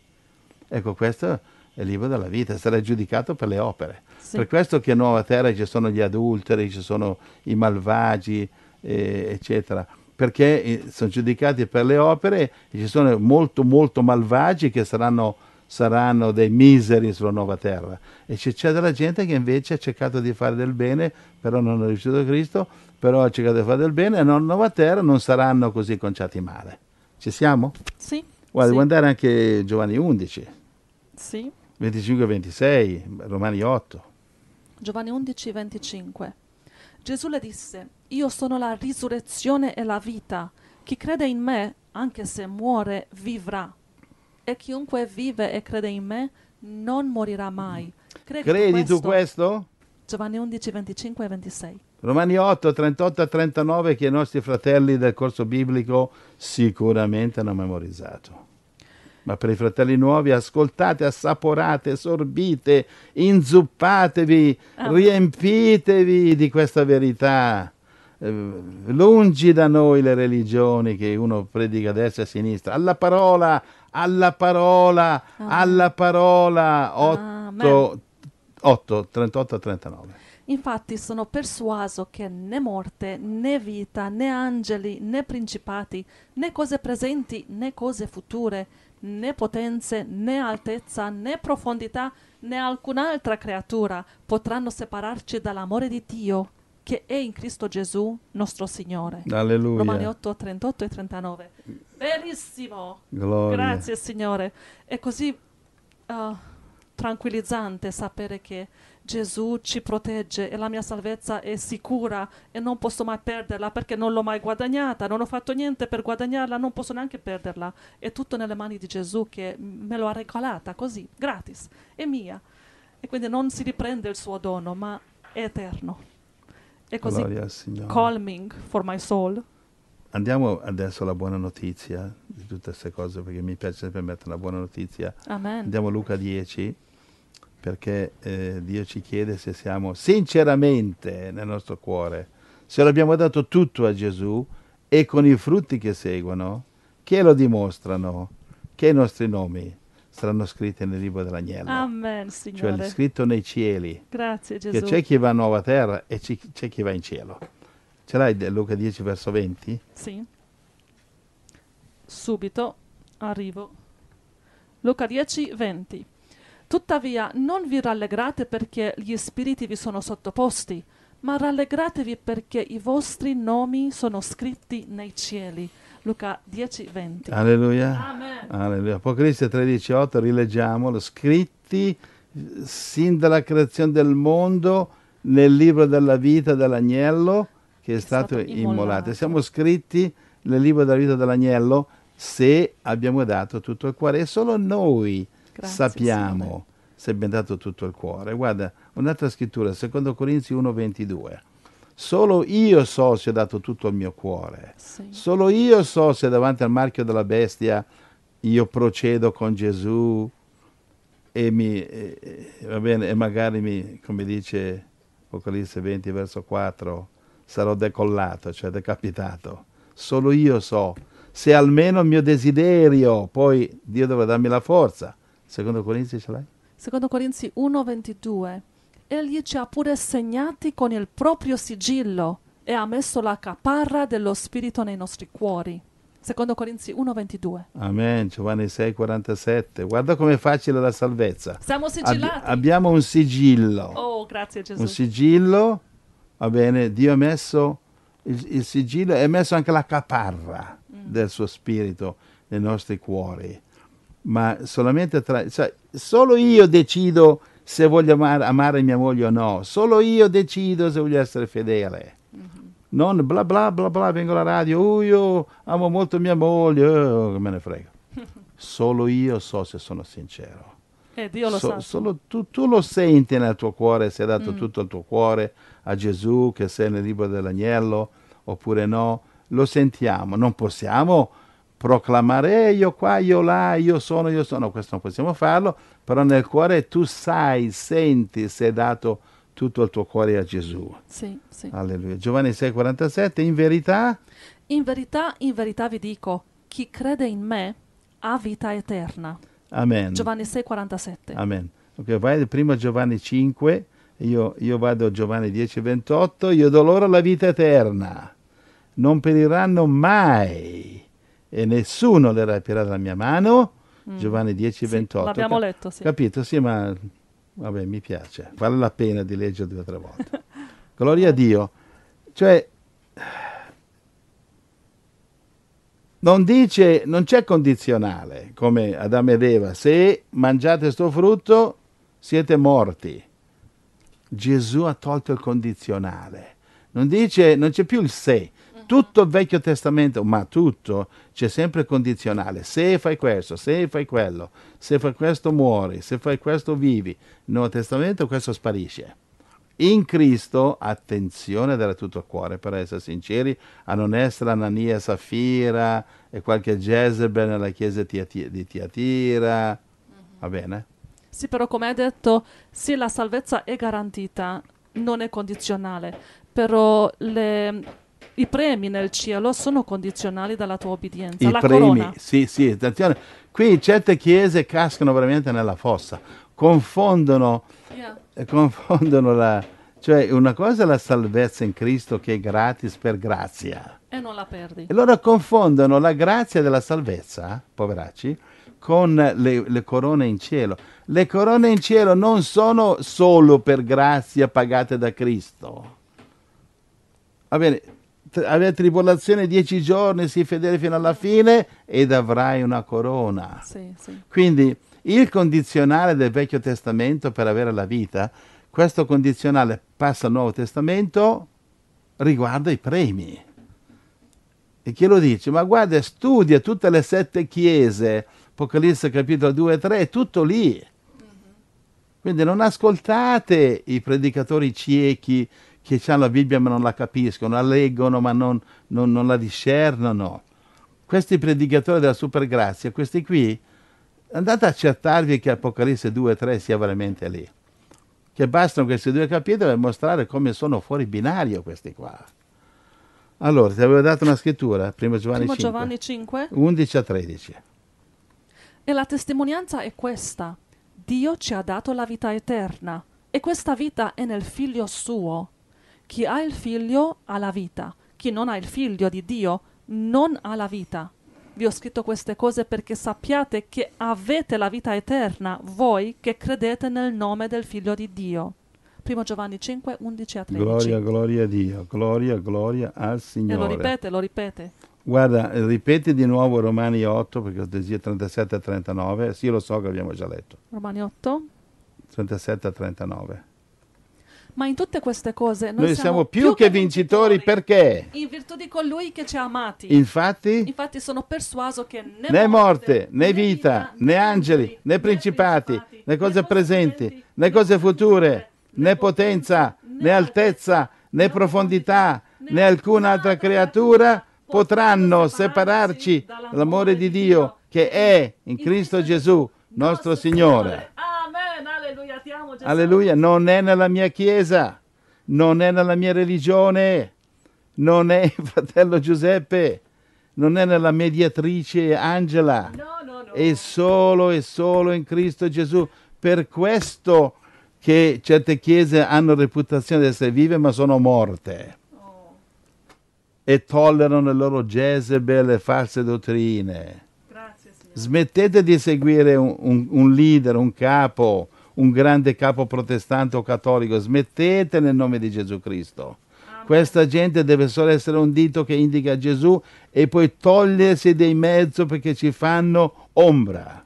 [0.68, 1.40] Ecco, questo
[1.74, 4.02] è il libro della vita, sarà giudicato per le opere.
[4.18, 4.36] Sì.
[4.36, 8.48] Per questo che a Nuova Terra ci sono gli adulteri, ci sono i malvagi,
[8.80, 9.86] eh, eccetera.
[10.14, 15.36] Perché eh, sono giudicati per le opere e ci sono molto, molto malvagi che saranno,
[15.66, 17.98] saranno dei miseri sulla Nuova Terra.
[18.26, 21.82] E c'è, c'è della gente che invece ha cercato di fare del bene, però non
[21.82, 22.66] ha riuscito Cristo,
[22.98, 26.40] però ha cercato di fare del bene e non Nuova Terra non saranno così conciati
[26.40, 26.78] male.
[27.18, 27.72] Ci siamo?
[27.96, 28.22] Sì.
[28.50, 28.76] Guarda, sì.
[28.76, 30.46] devo andare anche Giovanni 11,
[31.14, 31.50] Sì.
[31.80, 34.04] 25-26, Romani 8.
[34.78, 36.34] Giovanni 11, 25.
[37.02, 40.50] Gesù le disse, Io sono la risurrezione e la vita.
[40.82, 43.72] Chi crede in me, anche se muore, vivrà.
[44.44, 47.90] E chiunque vive e crede in me, non morirà mai.
[48.22, 49.66] Credi, Credi tu questo?
[50.06, 51.80] Giovanni 11, 25 e 26.
[52.00, 58.46] Romani 8, 38 a 39 che i nostri fratelli del corso biblico sicuramente hanno memorizzato.
[59.22, 64.92] Ma per i fratelli nuovi ascoltate, assaporate, sorbite, inzuppatevi, Amen.
[64.92, 67.71] riempitevi di questa verità.
[68.24, 72.72] Eh, lungi da noi le religioni che uno predica a destra e a sinistra.
[72.72, 75.52] Alla parola, alla parola, Amen.
[75.52, 76.94] alla parola.
[76.94, 77.66] Amen.
[77.66, 78.00] 8,
[78.60, 80.14] 8 38 a 39.
[80.46, 86.04] Infatti sono persuaso che né morte, né vita, né angeli, né principati,
[86.34, 88.66] né cose presenti, né cose future,
[89.00, 96.50] né potenze, né altezza, né profondità, né alcun'altra creatura potranno separarci dall'amore di Dio
[96.82, 99.22] che è in Cristo Gesù, nostro Signore.
[99.30, 99.78] Alleluia.
[99.78, 101.50] Romani 8, 38 e 39.
[101.96, 103.00] Bellissimo!
[103.08, 103.56] Gloria.
[103.56, 104.52] Grazie Signore.
[104.84, 105.36] È così
[106.06, 106.36] uh,
[106.94, 108.68] tranquillizzante sapere che
[109.02, 113.96] Gesù ci protegge e la mia salvezza è sicura e non posso mai perderla perché
[113.96, 117.72] non l'ho mai guadagnata, non ho fatto niente per guadagnarla, non posso neanche perderla.
[117.98, 122.40] È tutto nelle mani di Gesù che me lo ha regalata così, gratis, è mia.
[123.00, 125.00] E quindi non si riprende il suo dono, ma
[125.32, 126.10] è eterno.
[126.92, 127.90] È così Gloria al Signore.
[127.90, 129.42] calming for my soul.
[130.10, 134.36] Andiamo adesso alla buona notizia di tutte queste cose perché mi piace sempre mettere la
[134.36, 135.14] buona notizia.
[135.28, 135.60] Amen.
[135.60, 136.74] Andiamo a Luca 10
[137.58, 142.28] perché eh, Dio ci chiede se siamo sinceramente nel nostro cuore,
[142.66, 144.46] se lo abbiamo dato tutto a Gesù
[144.86, 146.64] e con i frutti che seguono,
[147.04, 148.28] che lo dimostrano,
[148.74, 149.74] che i nostri nomi
[150.12, 152.88] saranno scritti nel libro dell'agnello, Amen, cioè Signore.
[152.88, 154.04] scritto nei cieli.
[154.08, 154.84] Grazie Che Gesù.
[154.84, 157.38] c'è chi va a nuova terra e c'è chi va in cielo.
[158.04, 159.80] Ce l'hai Luca 10 verso 20?
[159.94, 160.22] Sì.
[162.04, 162.74] Subito
[163.18, 163.70] arrivo.
[164.80, 166.04] Luca 10, 20.
[166.66, 170.82] Tuttavia non vi rallegrate perché gli spiriti vi sono sottoposti,
[171.20, 175.68] ma rallegratevi perché i vostri nomi sono scritti nei cieli.
[176.02, 177.30] Luca 10, 20.
[177.30, 178.08] Alleluia.
[178.10, 178.46] Amen.
[178.48, 178.96] Alleluia.
[178.96, 181.96] Apocalisse 13:8 rileggiamolo, scritti
[182.64, 184.90] sin dalla creazione del mondo
[185.22, 187.48] nel libro della vita dell'agnello
[187.82, 188.70] che è, stato, stato immolato.
[188.72, 189.14] immolato.
[189.14, 190.12] Siamo scritti
[190.42, 195.74] nel libro della vita dell'agnello se abbiamo dato tutto il cuore e solo noi Grazie,
[195.74, 196.64] sappiamo Signore.
[196.94, 198.34] se abbiamo dato tutto il cuore.
[198.34, 201.38] Guarda, un'altra scrittura, secondo Corinzi 1:22.
[202.02, 204.74] Solo io so se ho dato tutto il mio cuore.
[204.74, 205.06] Sì.
[205.10, 207.86] Solo io so se davanti al marchio della bestia
[208.40, 210.28] io procedo con Gesù
[211.30, 214.84] e mi, e- e- va bene, e magari mi, come dice
[215.26, 217.08] Apocalisse 20 verso 4,
[217.44, 219.66] sarò decollato, cioè decapitato.
[219.94, 220.96] Solo io so
[221.30, 225.16] se almeno il mio desiderio, poi Dio dovrà darmi la forza.
[225.44, 226.44] Secondo Corinzi ce l'hai?
[226.74, 228.62] Secondo Corinzi 1, 22.
[229.12, 234.32] Egli ci ha pure segnati con il proprio sigillo e ha messo la caparra dello
[234.32, 235.78] Spirito nei nostri cuori.
[236.18, 237.66] Secondo Corinzi 1, 22.
[237.72, 239.82] Amen, Giovanni 6, 47.
[239.82, 241.58] Guarda com'è facile la salvezza.
[241.60, 242.40] Siamo sigillati.
[242.44, 243.92] abbiamo un sigillo.
[243.94, 244.80] oh, grazie Gesù.
[244.80, 245.80] un sigillo,
[246.38, 247.80] va bene, Dio ha messo
[248.22, 252.16] il, il sigillo e ha messo anche la caparra del suo spirito
[252.48, 253.60] nei nostri cuori.
[254.22, 259.62] Ma solamente tra, cioè, solo io decido se voglio amare, amare mia moglie o no,
[259.62, 262.16] solo io decido se voglio essere fedele.
[262.90, 267.32] Non bla bla bla bla, vengo alla radio, oh, io amo molto mia moglie, oh,
[267.32, 267.90] che me ne frega.
[268.54, 270.70] solo io so se sono sincero.
[271.14, 271.80] E Dio lo So- sa.
[271.80, 274.56] solo tu, tu lo senti nel tuo cuore se hai dato Mm.
[274.56, 278.10] tutto il tuo cuore a Gesù, che sei nel libro dell'agnello,
[278.44, 279.22] oppure no.
[279.48, 281.30] Lo sentiamo, non possiamo
[281.82, 286.22] proclamare "Eh, io qua, io là, io sono, io sono, questo non possiamo farlo, però
[286.22, 289.18] nel cuore tu sai, senti se hai dato
[289.52, 290.94] tutto il tuo cuore a Gesù.
[291.04, 291.68] Sì, sì.
[291.72, 292.16] Alleluia.
[292.16, 294.16] Giovanni 6,47, in verità,
[294.68, 297.74] In verità, in verità vi dico, chi crede in me
[298.20, 299.36] ha vita eterna.
[299.70, 300.12] amen.
[300.14, 301.34] Giovanni 6,47.
[301.34, 301.68] Amen.
[301.96, 303.86] Ok, vai prima Giovanni 5,
[304.18, 308.32] io, io vado a Giovanni 10, 28, io do loro la vita eterna,
[308.94, 311.04] non periranno mai
[311.54, 313.72] e nessuno le rapirà dalla mia mano.
[314.08, 314.16] Mm.
[314.16, 315.24] Giovanni 10, Sì, 28.
[315.26, 316.02] l'abbiamo Cap- letto, sì.
[316.02, 316.42] Capito?
[316.42, 316.92] Sì, ma
[317.54, 318.50] vabbè, mi piace.
[318.56, 320.42] Vale la pena di leggere due o tre volte.
[320.96, 321.70] Gloria a Dio.
[322.32, 322.66] Cioè,
[326.20, 329.74] non dice, non c'è condizionale come Adamo ed Eva.
[329.74, 331.76] Se mangiate sto frutto,
[332.18, 333.22] siete morti.
[334.28, 336.54] Gesù ha tolto il condizionale.
[336.92, 338.50] Non dice, non c'è più il se.
[338.86, 342.62] Tutto il Vecchio Testamento, ma tutto, c'è sempre condizionale.
[342.62, 347.10] Se fai questo, se fai quello, se fai questo muori, se fai questo vivi.
[347.10, 349.16] Nel Nuovo Testamento questo sparisce.
[349.76, 356.04] In Cristo, attenzione da tutto il cuore, per essere sinceri, a non essere Anania, Safira
[356.30, 359.80] e qualche Jezebel nella chiesa di Tiatira.
[360.38, 360.86] Va bene?
[361.28, 366.16] Sì, però come hai detto, sì, la salvezza è garantita, non è condizionale,
[366.52, 367.82] però le-
[368.34, 371.46] i premi nel cielo sono condizionali dalla tua obbedienza.
[371.46, 372.12] I la premi, corona.
[372.16, 373.16] sì, sì, attenzione.
[373.50, 376.20] Qui certe chiese cascano veramente nella fossa,
[376.54, 377.64] confondono,
[377.94, 378.18] Yeah.
[378.34, 379.62] eh, confondono la...
[380.00, 384.00] Cioè, una cosa è la salvezza in Cristo che è gratis per grazia.
[384.08, 384.86] E non la perdi.
[384.88, 388.36] E loro confondono la grazia della salvezza, poveracci,
[388.78, 390.76] con le, le corone in cielo.
[391.04, 395.96] Le corone in cielo non sono solo per grazia pagate da Cristo.
[397.48, 397.80] Va bene,
[398.34, 403.60] avere tribolazione dieci giorni, sii fedele fino alla fine ed avrai una corona.
[403.62, 404.22] Sì, sì.
[404.28, 408.30] Quindi il condizionale del Vecchio Testamento per avere la vita,
[408.70, 411.48] questo condizionale passa al Nuovo Testamento,
[412.16, 413.44] riguarda i premi.
[414.84, 415.50] E chi lo dice?
[415.50, 420.84] Ma guarda, studia tutte le sette chiese, Apocalisse capitolo 2 e 3, è tutto lì.
[422.20, 425.48] Quindi non ascoltate i predicatori ciechi
[425.82, 429.36] che hanno la Bibbia ma non la capiscono, la leggono ma non, non- non la
[429.36, 430.42] discernono.
[431.04, 433.60] Questi predicatori della supergrazia, questi qui,
[434.32, 437.46] andate a accertarvi che Apocalisse 2 e 3 sia veramente lì.
[438.34, 442.18] Che bastano questi due capitoli per mostrare come sono fuori binario questi qua.
[443.38, 446.48] Allora, ti avevo dato una scrittura, 1 Giovanni Primo 5, Giovanni 5.
[446.50, 447.56] 11 a 13.
[448.84, 450.56] E la testimonianza è questa.
[450.94, 455.50] Dio ci ha dato la vita eterna e questa vita è nel figlio suo.
[456.12, 457.96] Chi ha il figlio ha la vita.
[458.16, 461.10] Chi non ha il figlio di Dio non ha la vita.
[461.54, 466.90] Vi ho scritto queste cose perché sappiate che avete la vita eterna, voi che credete
[466.90, 468.52] nel nome del figlio di Dio.
[469.02, 470.66] Primo Giovanni 5, 11 a 13.
[470.66, 473.74] Gloria, gloria a Dio, gloria, gloria al e lo Signore.
[473.74, 474.72] ripete, lo ripete.
[475.02, 479.80] Guarda, ripeti di nuovo Romani 8, perché ho detto 37 e 39, sì lo so
[479.80, 481.42] che abbiamo già letto, Romani 8.
[482.10, 483.44] 37 e 39.
[484.54, 488.08] Ma in tutte queste cose noi, Noi, siamo più che vincitori perché?
[488.12, 489.94] in virtù di colui che ci ha amati.
[489.94, 496.16] Infatti, Infatti sono persuaso che né, né morte, né vita, né angeli, né principati, né
[496.18, 504.22] cose presenti, né cose future, né potenza, né altezza, né profondità, né alcuna altra creatura
[504.44, 510.91] potranno separarci dall'amore di Dio che è in Cristo Gesù, nostro Signore.
[512.62, 514.80] Alleluia, non è nella mia chiesa,
[515.26, 517.12] non è nella mia religione,
[517.74, 519.80] non è fratello Giuseppe,
[520.34, 523.32] non è nella mediatrice Angela, No, no, no.
[523.32, 525.86] è solo e solo in Cristo Gesù.
[526.18, 527.34] Per questo
[527.78, 532.34] che certe chiese hanno reputazione di essere vive ma sono morte Oh,
[533.42, 537.06] e tollerano le loro Jezebel e false dottrine.
[537.28, 537.72] grazie.
[537.94, 543.98] Smettete di seguire un, un- un leader, un capo, un grande capo protestante o cattolico.
[543.98, 546.18] Smettete nel nome di Gesù Cristo.
[546.64, 549.60] Questa gente deve solo essere un dito che indica Gesù
[549.90, 553.82] e poi togliersi dei mezzo perché ci fanno ombra.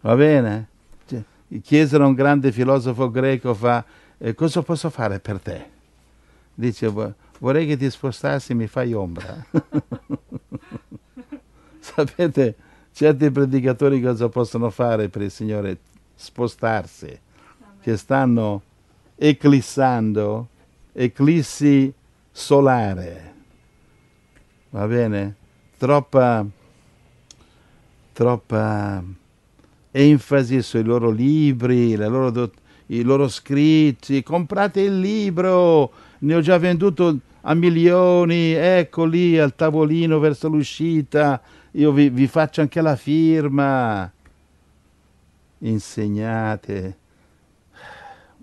[0.00, 0.68] Va bene?
[1.06, 1.22] Cioè,
[1.62, 3.84] Chiesero a un grande filosofo greco, fa,
[4.16, 5.66] eh, cosa posso fare per te?
[6.54, 9.44] Dice, "Vo- vorrei che ti spostassi, mi fai ombra.
[11.80, 12.54] Sapete,
[12.92, 15.76] certi predicatori cosa possono fare per il Signore?
[16.20, 17.16] Spostarsi,
[17.80, 18.62] che stanno
[19.14, 20.48] eclissando,
[20.92, 21.92] eclissi
[22.32, 23.34] solare.
[24.70, 25.36] Va bene?
[25.78, 26.44] Troppa,
[28.12, 29.00] troppa
[29.92, 32.50] enfasi sui loro libri, loro,
[32.86, 34.24] i loro scritti.
[34.24, 41.40] Comprate il libro, ne ho già venduto a milioni, ecco lì al tavolino verso l'uscita,
[41.70, 44.10] io vi, vi faccio anche la firma.
[45.58, 46.98] Insegnate,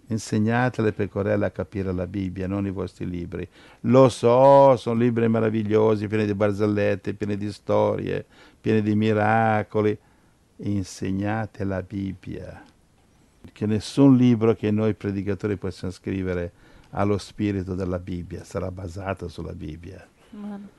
[0.07, 3.47] insegnate alle pecorelle a capire la Bibbia, non i vostri libri.
[3.81, 8.25] Lo so, sono libri meravigliosi, pieni di barzellette, pieni di storie,
[8.59, 9.97] pieni di miracoli.
[10.57, 12.63] Insegnate la Bibbia.
[13.51, 16.51] Che nessun libro che noi predicatori possiamo scrivere
[16.91, 20.05] ha lo spirito della Bibbia, sarà basato sulla Bibbia.
[20.33, 20.69] Amen.